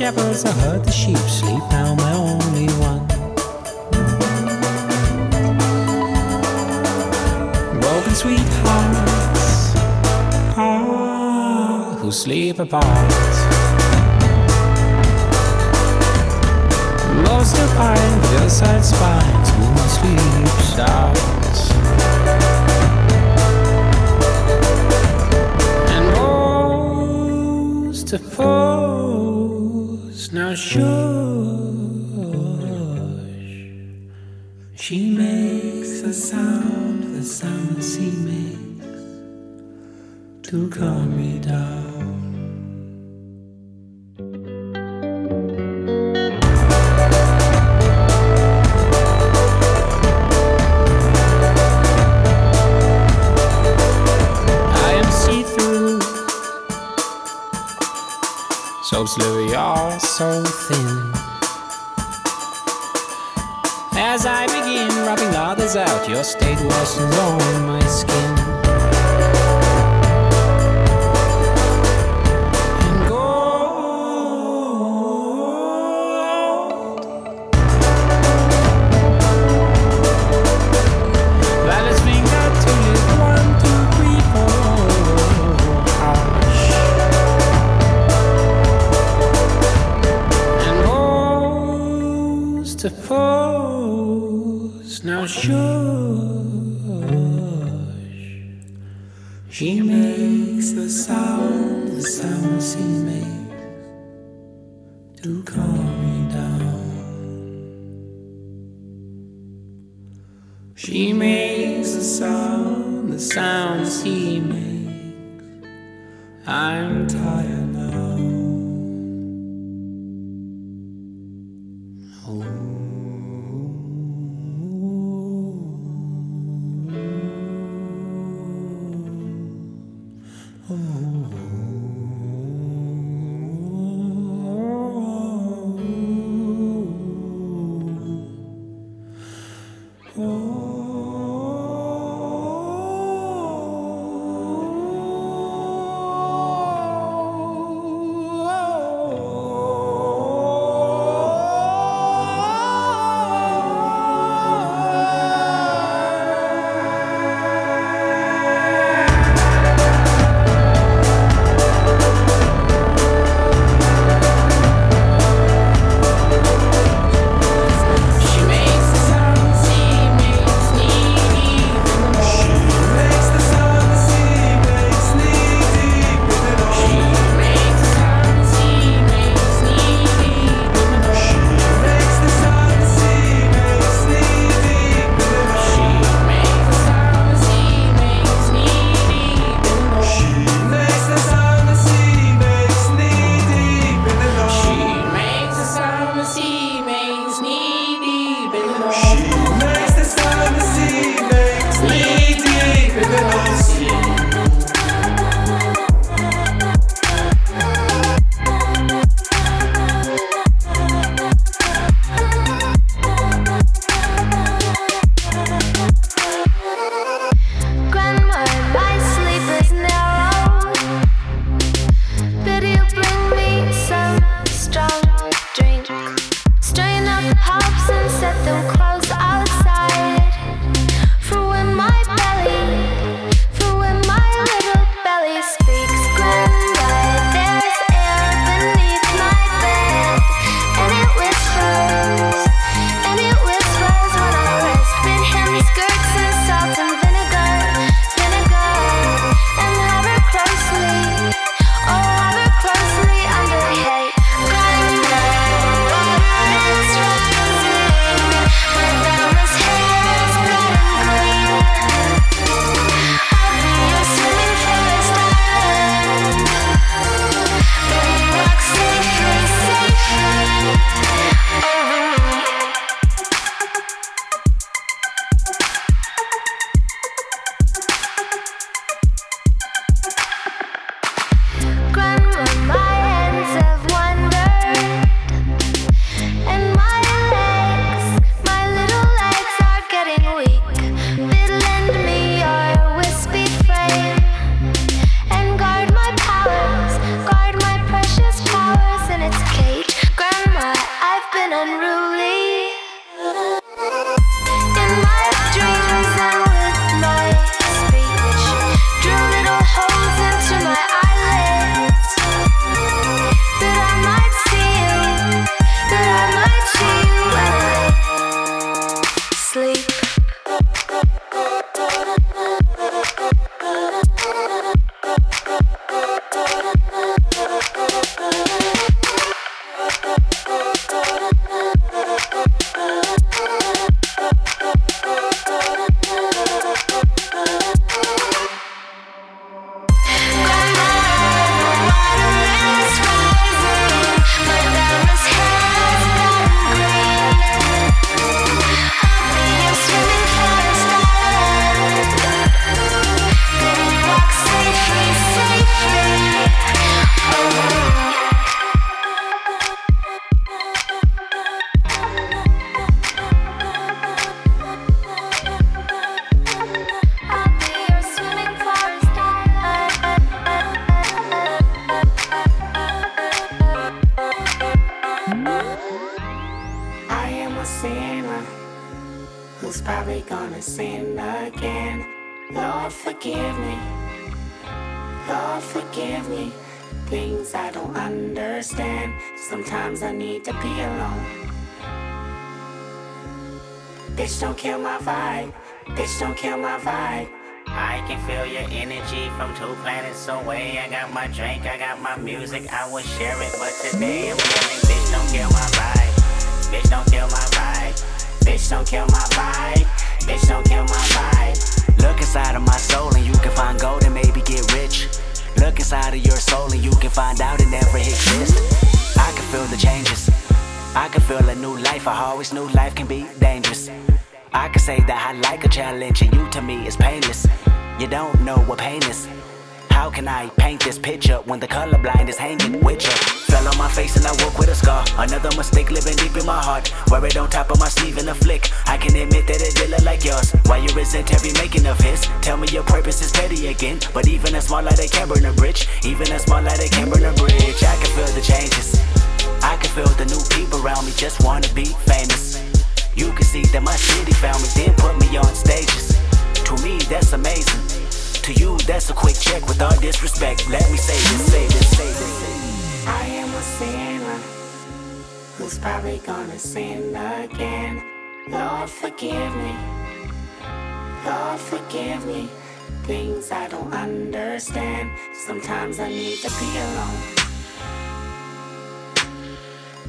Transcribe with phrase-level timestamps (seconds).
[0.00, 3.06] shepherds, I heard the sheep sleep, now my only one.
[7.80, 9.74] Broken sweethearts,
[10.56, 13.10] ah, who sleep apart.
[17.28, 19.66] Most of pine, hillside spines, who
[19.98, 21.30] sleeps out.
[28.10, 29.09] suppose
[30.32, 31.69] now shush
[60.20, 61.12] so thin.
[63.94, 68.29] As I begin rubbing others out, your state was on my skin.
[424.60, 427.46] I can say that I like a challenge and you to me is painless.
[427.98, 429.26] You don't know what pain is.
[429.88, 433.10] How can I paint this picture when the colorblind is hanging with you?
[433.48, 435.02] Fell on my face and I woke with a scar.
[435.16, 436.92] Another mistake living deep in my heart.
[437.10, 438.68] Wear it on top of my sleeve in a flick.
[438.84, 440.52] I can admit that it did look like yours.
[440.66, 442.20] Why you resent every making of his?
[442.42, 443.98] Tell me your purpose is petty again.
[444.12, 445.88] But even a small light, they can burn a bridge.
[446.04, 447.82] Even a small light, they can burn a bridge.
[447.82, 449.00] I can feel the changes.
[449.62, 452.69] I can feel the new people around me just wanna be famous.
[453.16, 456.16] You can see that my city found me, then put me on stages.
[456.64, 457.82] To me, that's amazing.
[458.42, 460.68] To you, that's a quick check with all disrespect.
[460.70, 463.06] Let me say this, say this, say this.
[463.06, 464.38] I am a sinner
[465.58, 468.02] who's probably gonna sin again.
[468.48, 469.74] Lord, forgive me.
[471.26, 472.48] Lord, forgive me.
[473.04, 475.10] Things I don't understand.
[475.34, 477.40] Sometimes I need to be alone.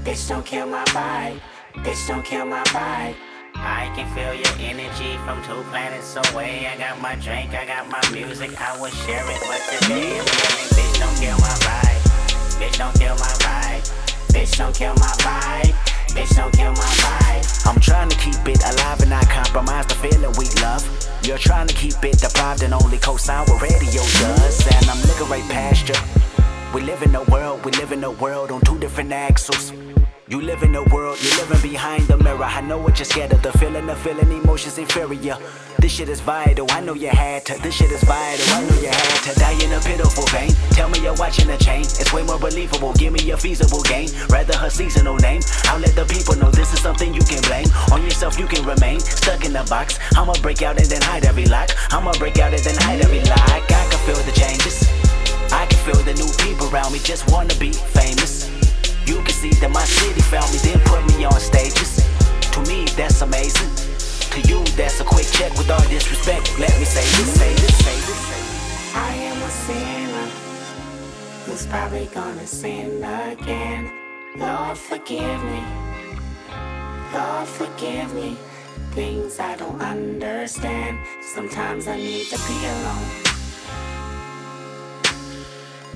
[0.03, 1.39] Bitch, don't kill my vibe.
[1.79, 3.15] Bitch, don't kill my vibe.
[3.55, 6.67] I can feel your energy from two planets away.
[6.67, 9.39] I got my drink, I got my music, I will share it.
[9.47, 12.01] But today I'm feeling, bitch, don't kill my vibe.
[12.59, 13.83] Bitch, don't kill my vibe.
[14.33, 15.73] Bitch, don't kill my vibe.
[16.13, 17.67] Bitch, don't kill my vibe.
[17.67, 20.83] I'm trying to keep it alive and not compromise the feeling we love.
[21.23, 24.67] You're trying to keep it deprived and only co-sign what radio does.
[24.67, 25.95] And I'm looking right past you.
[26.75, 29.71] We live in a world, we live in a world on two different axles.
[30.31, 32.45] You live in a world, you're living behind the mirror.
[32.45, 35.35] I know what you're scared of, the feeling, the feeling, emotions inferior.
[35.79, 37.61] This shit is vital, I know you had to.
[37.61, 40.51] This shit is vital, I know you had to die in a pitiful pain.
[40.71, 42.93] Tell me you're watching the chain, it's way more believable.
[42.93, 45.41] Give me a feasible gain, rather her seasonal name.
[45.65, 47.67] I'll let the people know this is something you can blame.
[47.91, 49.99] On yourself, you can remain stuck in the box.
[50.15, 51.71] I'ma break out and then hide every lock.
[51.91, 53.51] I'ma break out and then hide every lock.
[53.51, 54.87] I can feel the changes.
[55.51, 58.60] I can feel the new people around me just wanna be famous.
[59.61, 62.01] That my city found me, then put me on stages.
[62.53, 63.69] To me, that's amazing.
[64.33, 66.57] To you, that's a quick check with all disrespect.
[66.57, 68.17] Let me say this, say this, say this.
[68.25, 68.95] Say this.
[68.95, 70.27] I am a sinner
[71.45, 73.93] who's probably gonna sin again.
[74.35, 75.63] Lord, forgive me.
[77.13, 78.37] Lord, forgive me.
[78.93, 80.97] Things I don't understand.
[81.21, 83.09] Sometimes I need to be alone.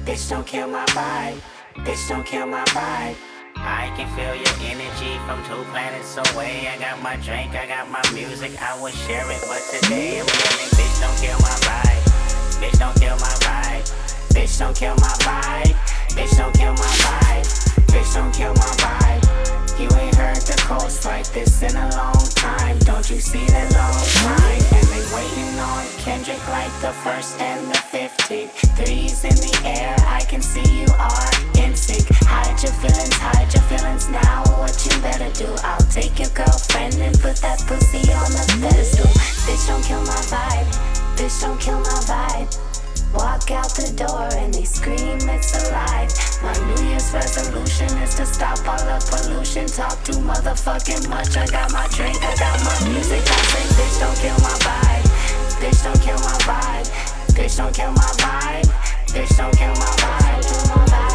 [0.06, 1.40] Bitch, don't kill my vibe.
[1.78, 3.16] Bitch, don't kill my vibe.
[3.66, 6.68] I can feel your energy from two planets away.
[6.68, 9.42] I got my drink, I got my music, I will share it.
[9.48, 12.06] But today I'm feeling, bitch, don't kill my vibe.
[12.62, 13.86] Bitch, don't kill my vibe.
[14.34, 15.74] Bitch, don't kill my vibe.
[16.14, 17.75] Bitch, don't kill my vibe.
[17.96, 19.80] Bitch, don't kill my vibe.
[19.80, 22.78] You ain't heard the coast like this in a long time.
[22.80, 24.64] Don't you see that long line?
[24.76, 28.52] And they waiting on Kendrick like the first and the 15th.
[28.76, 31.32] Threes in the air, I can see you are
[31.64, 32.04] in sync.
[32.28, 34.44] Hide your feelings, hide your feelings now.
[34.60, 35.48] What you better do?
[35.64, 39.08] I'll take your girlfriend and put that pussy on the pedestal.
[39.48, 40.68] Bitch, don't kill my vibe.
[41.16, 42.75] Bitch, don't kill my vibe.
[43.16, 46.12] Walk out the door and they scream it's alive.
[46.44, 49.68] My New Year's resolution is to stop all the pollution.
[49.68, 51.38] Talk too motherfucking much.
[51.38, 53.24] I got my drink, I got my music.
[53.24, 55.08] I say, bitch, don't kill my vibe.
[55.64, 56.88] Bitch, don't kill my vibe.
[57.32, 58.68] Bitch, don't kill my vibe.
[59.16, 60.44] Bitch, don't kill my vibe.
[60.44, 61.15] Kill my vibe.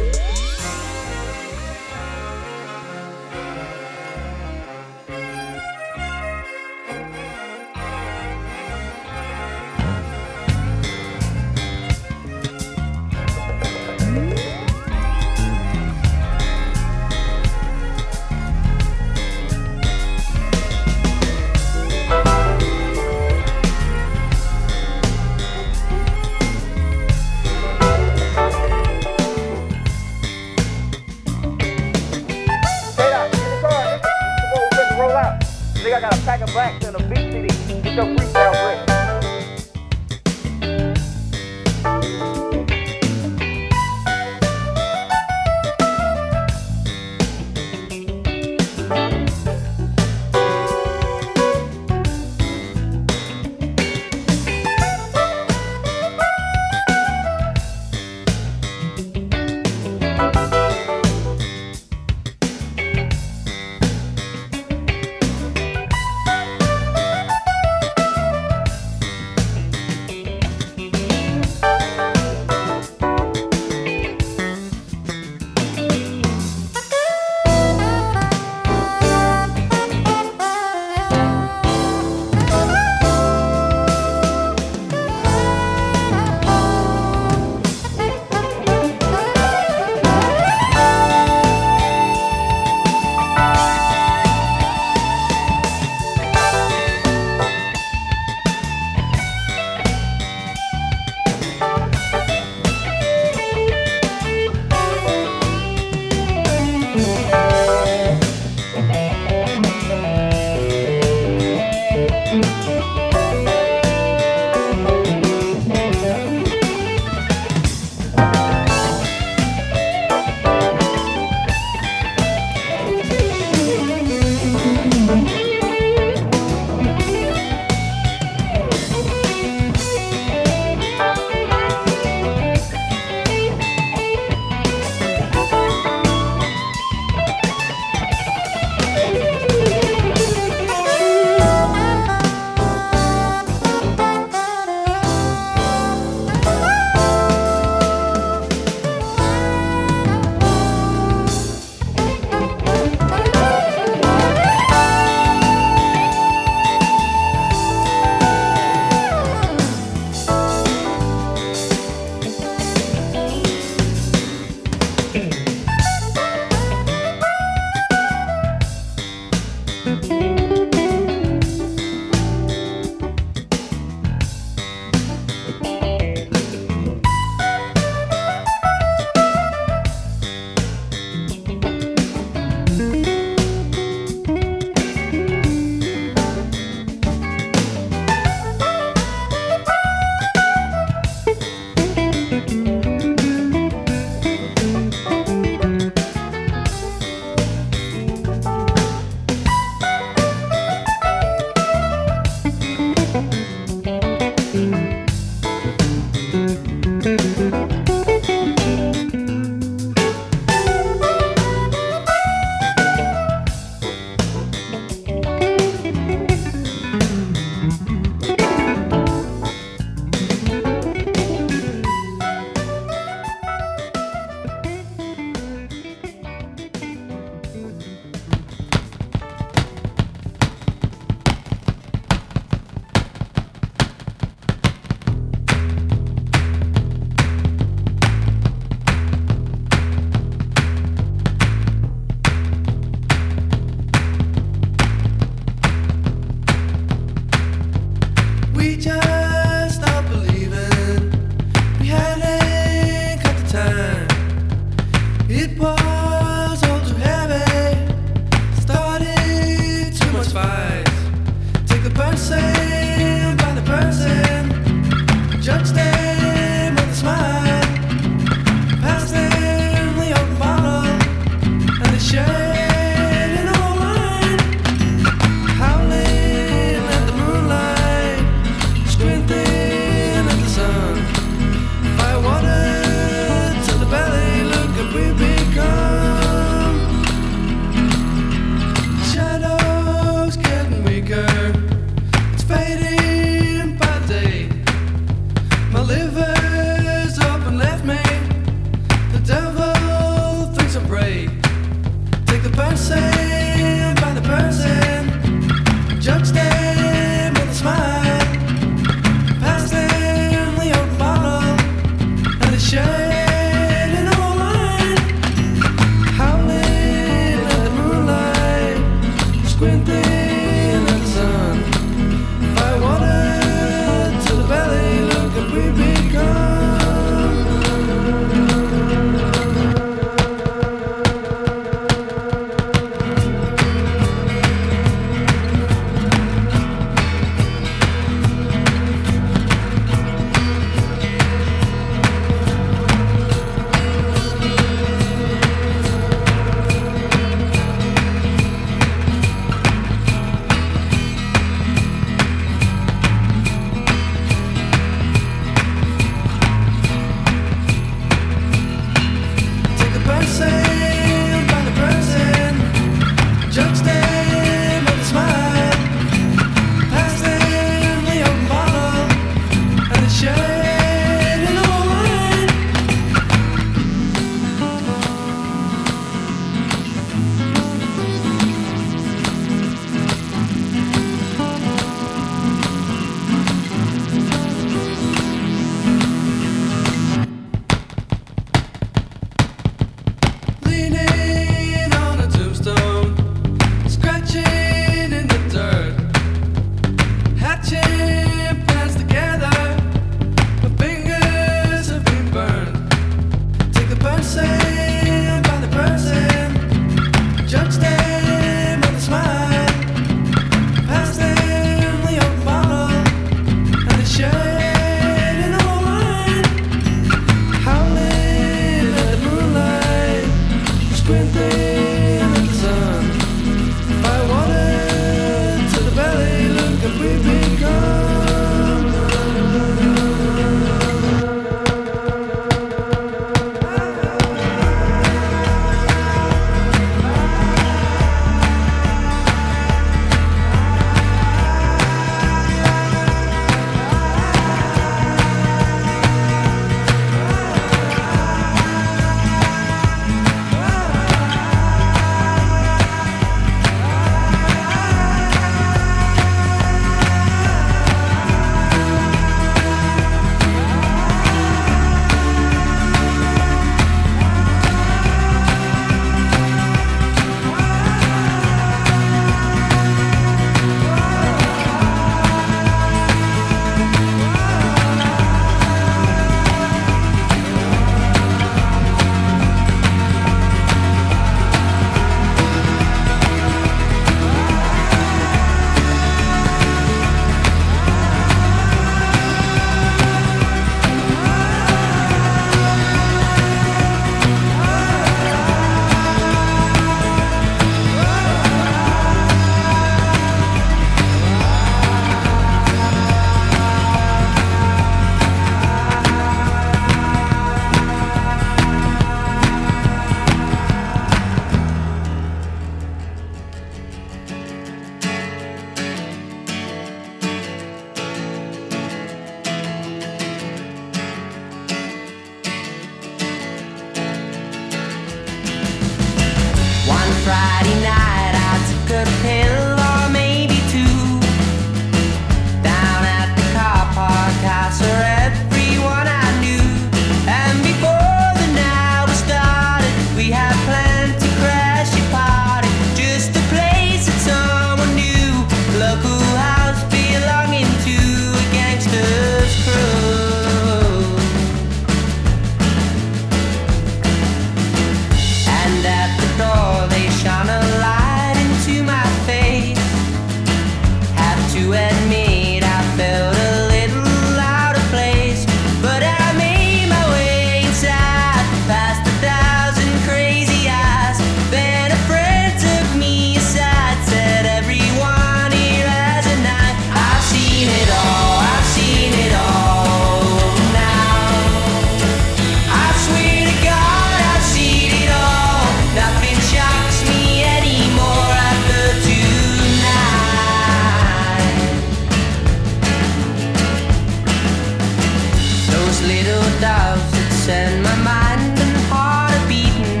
[596.06, 600.00] Little doubts that send my mind and heart a beating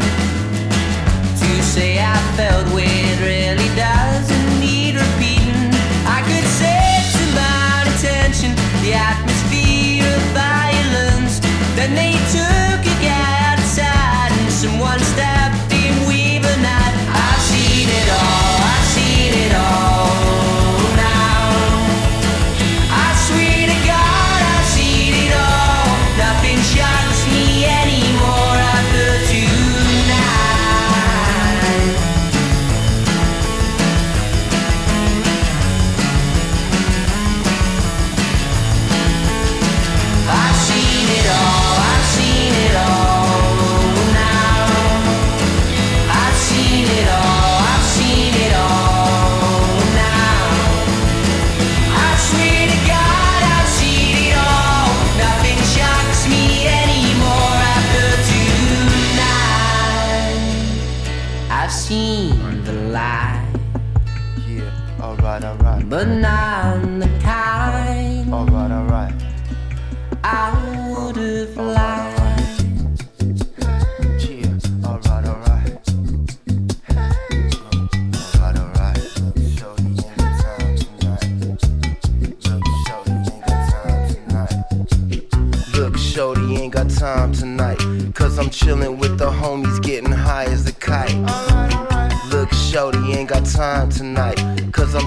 [1.40, 2.69] to say I felt.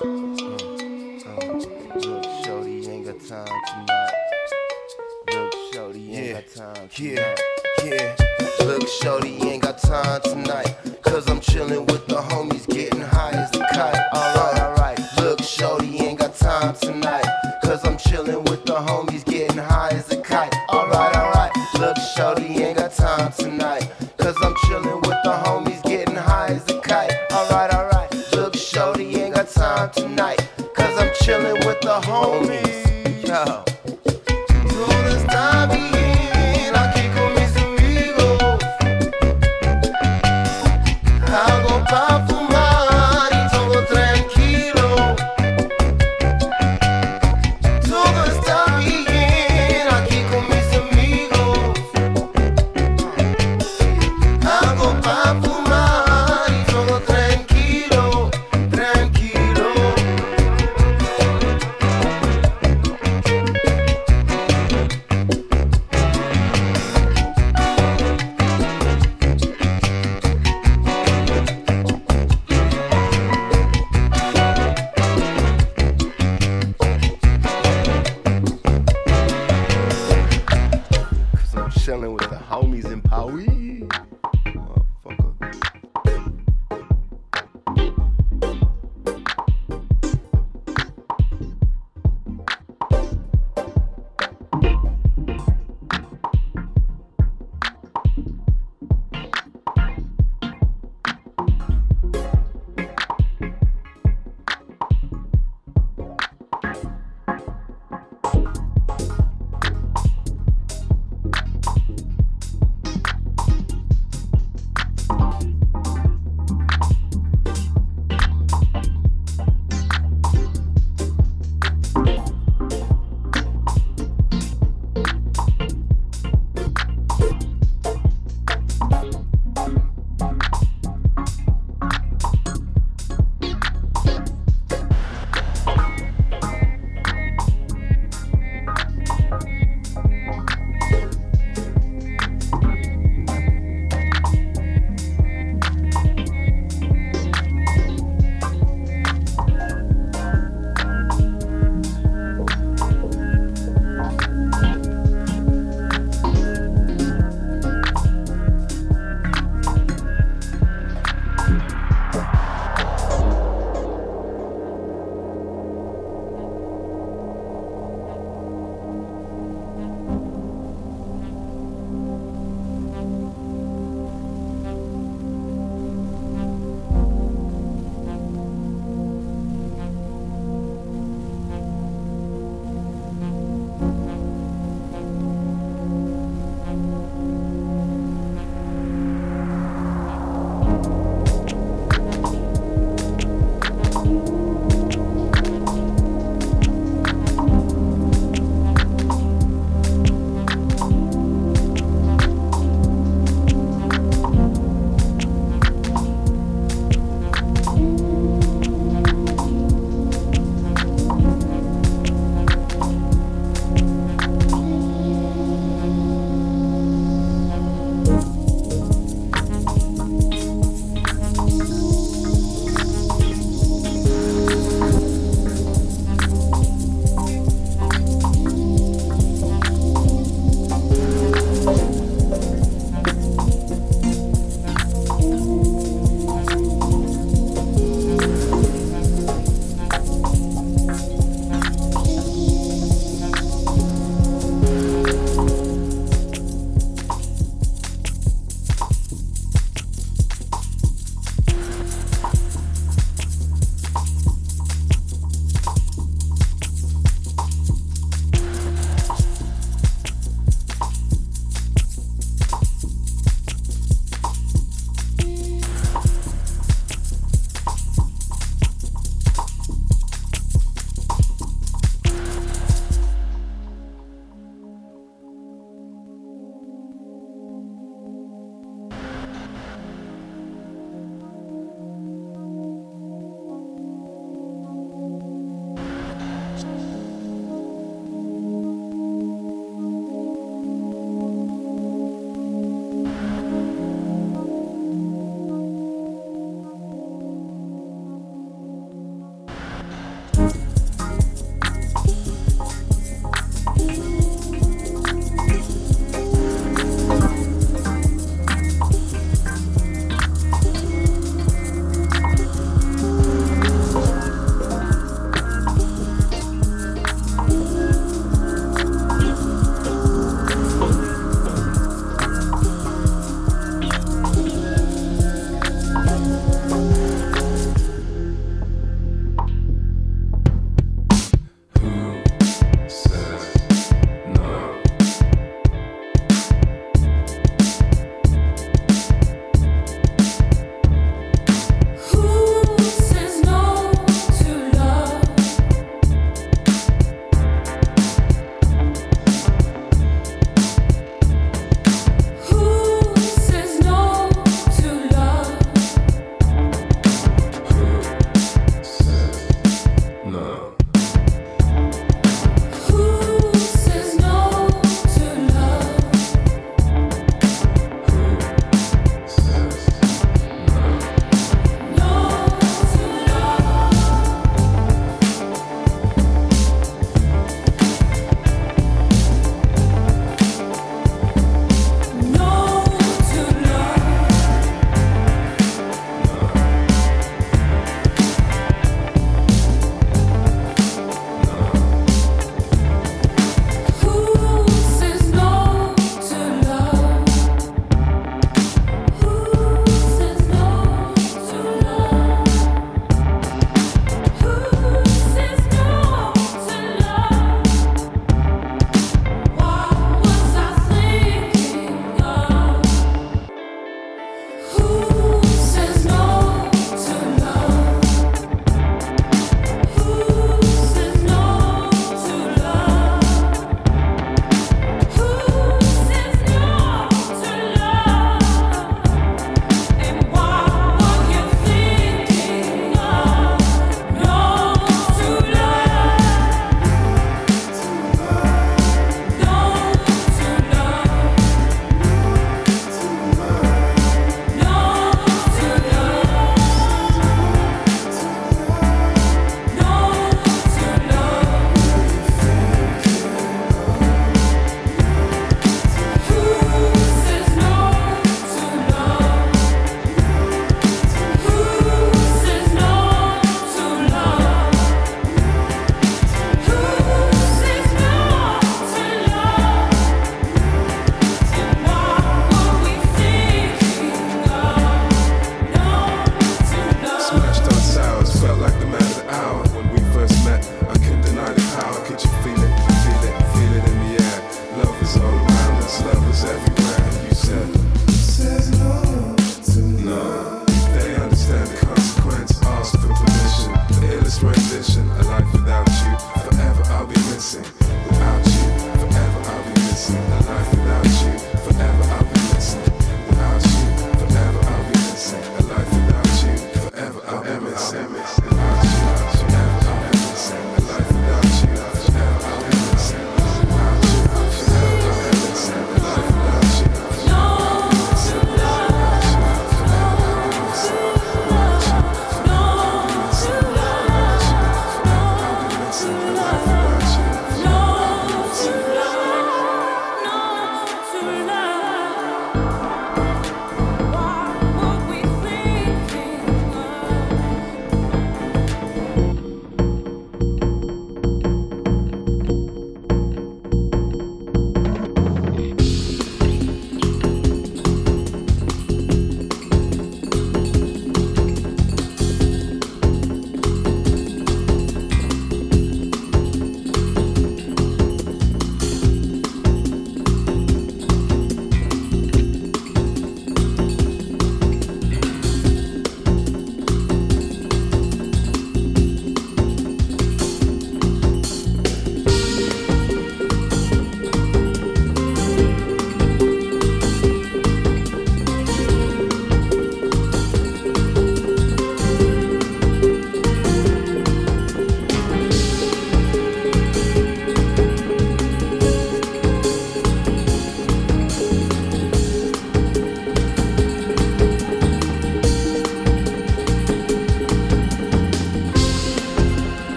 [0.00, 0.08] Look,
[2.44, 4.12] Shorty ain't got time tonight.
[5.30, 6.32] Look, Shorty ain't yeah.
[6.32, 6.98] got time tonight.
[6.98, 7.21] Yeah.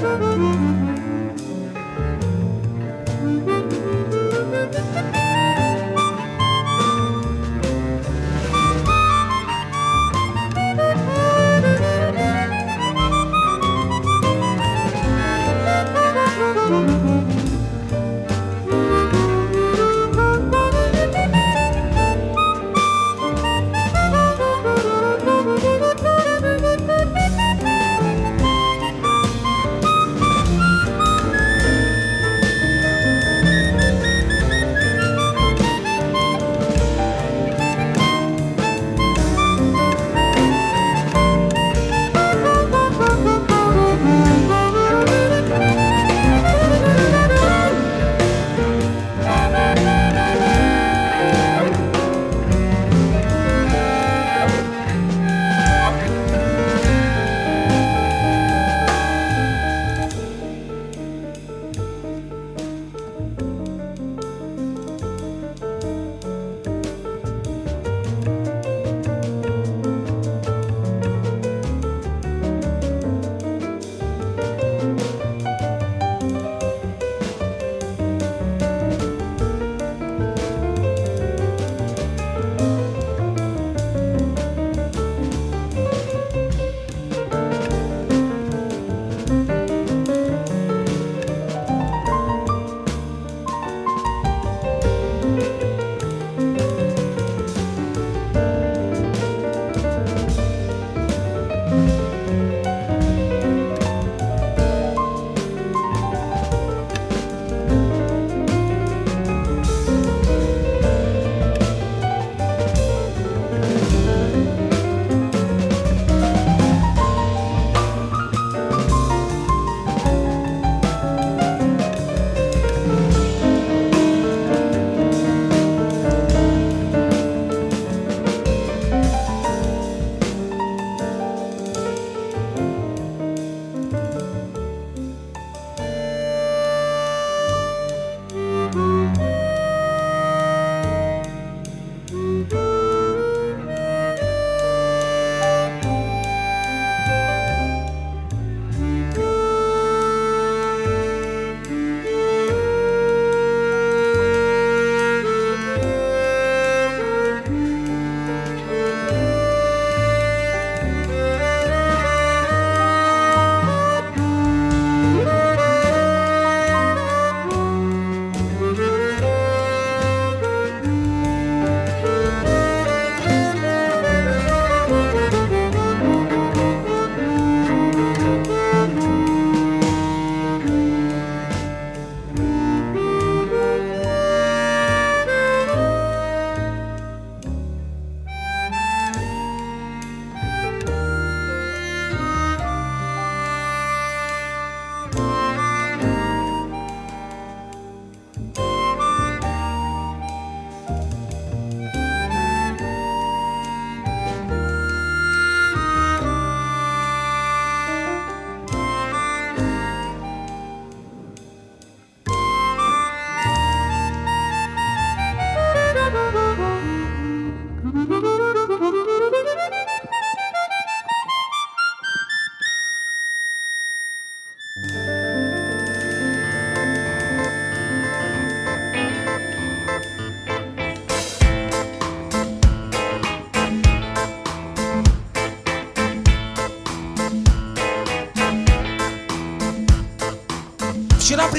[0.00, 0.69] Música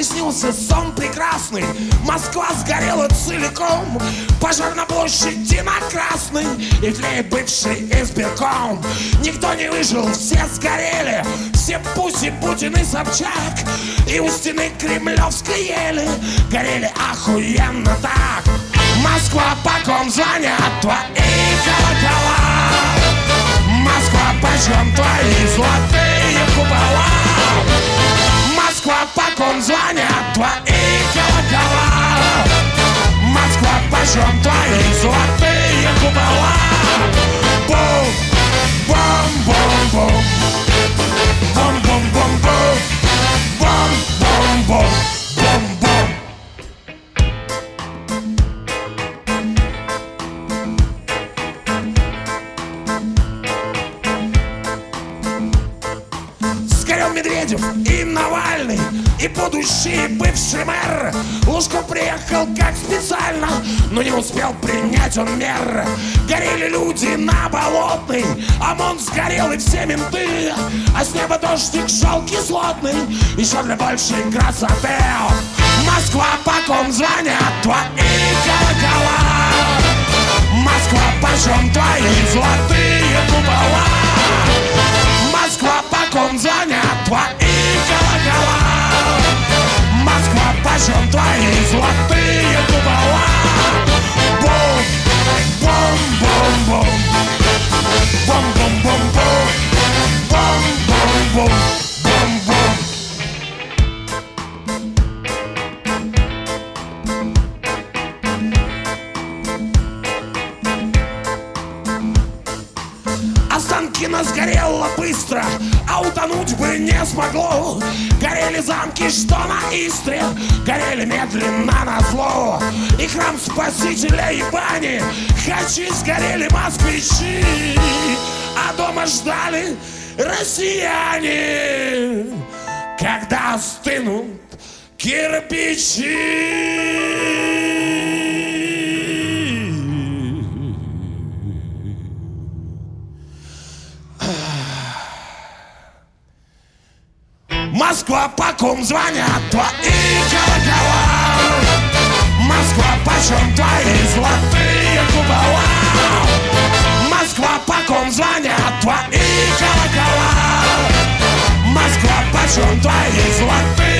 [0.01, 1.63] приснился сон прекрасный.
[2.03, 4.01] Москва сгорела целиком
[4.39, 6.45] Пожар на площади на Красной
[6.81, 8.83] И тлеет бывший избирком.
[9.23, 11.23] Никто не выжил, все сгорели
[11.53, 13.59] Все Пуси, Путин и Собчак
[14.07, 16.09] И у стены Кремлевской ели
[16.49, 18.43] Горели охуенно так.
[19.03, 20.97] Москва, по ком звонят твои
[21.63, 22.71] колокола?
[23.67, 27.20] Москва, почем твои золотые купола
[28.91, 31.87] Москва, по ком звонят твои колокола
[33.23, 36.55] Москва, почем твои золотые купола.
[37.67, 38.05] Бум,
[38.87, 40.23] бум, бум, бум.
[41.55, 42.77] Бум, бум, бум, бум.
[43.59, 44.89] Бум, бум, бум
[45.37, 46.07] Бум, бум.
[57.13, 57.61] Медведев
[59.21, 61.13] и будущий бывший мэр.
[61.45, 63.47] Лужков приехал как специально
[63.91, 65.85] Но не успел принять он мер.
[66.27, 68.25] Горели люди на Болотной
[68.59, 70.51] ОМОН сгорел и все менты.
[70.97, 72.95] А с неба дождик шел кислотный
[73.37, 74.97] Еще для большей красоты.
[75.85, 77.75] Москва, по ком звонят твои
[78.45, 79.51] колокола?
[80.53, 83.85] Москва, почем твои золотые купола?
[85.31, 87.27] Москва, по ком звонят твои
[87.87, 88.60] колокола
[90.63, 93.25] Почем твои золотые купола.
[94.41, 94.83] Бум,
[95.61, 96.87] бум, бум, бум.
[98.27, 99.47] Бум, бум, бум, бум.
[100.29, 101.53] Бум, бум, бум,
[102.03, 102.73] бум, бум.
[113.51, 115.43] Останкино сгорело быстро,
[115.89, 117.81] а утонуть бы не смогло
[118.51, 120.21] Горели замки, что на Истре,
[120.65, 122.59] горели медленно на зло.
[122.99, 125.01] И храм спасителя и бани,
[125.45, 127.45] хачи сгорели москвичи.
[128.57, 129.77] А дома ждали
[130.17, 131.45] россияне.
[132.99, 134.41] Когда остынут
[134.97, 136.11] кирпичи
[148.61, 149.63] Ком звонят твои
[150.29, 151.01] колокола
[152.41, 155.63] Москва, почем твои золотые купола?
[157.09, 159.17] Москва, по ком звонят твои
[159.57, 160.31] колокола
[161.65, 163.90] Москва, почем твои золотые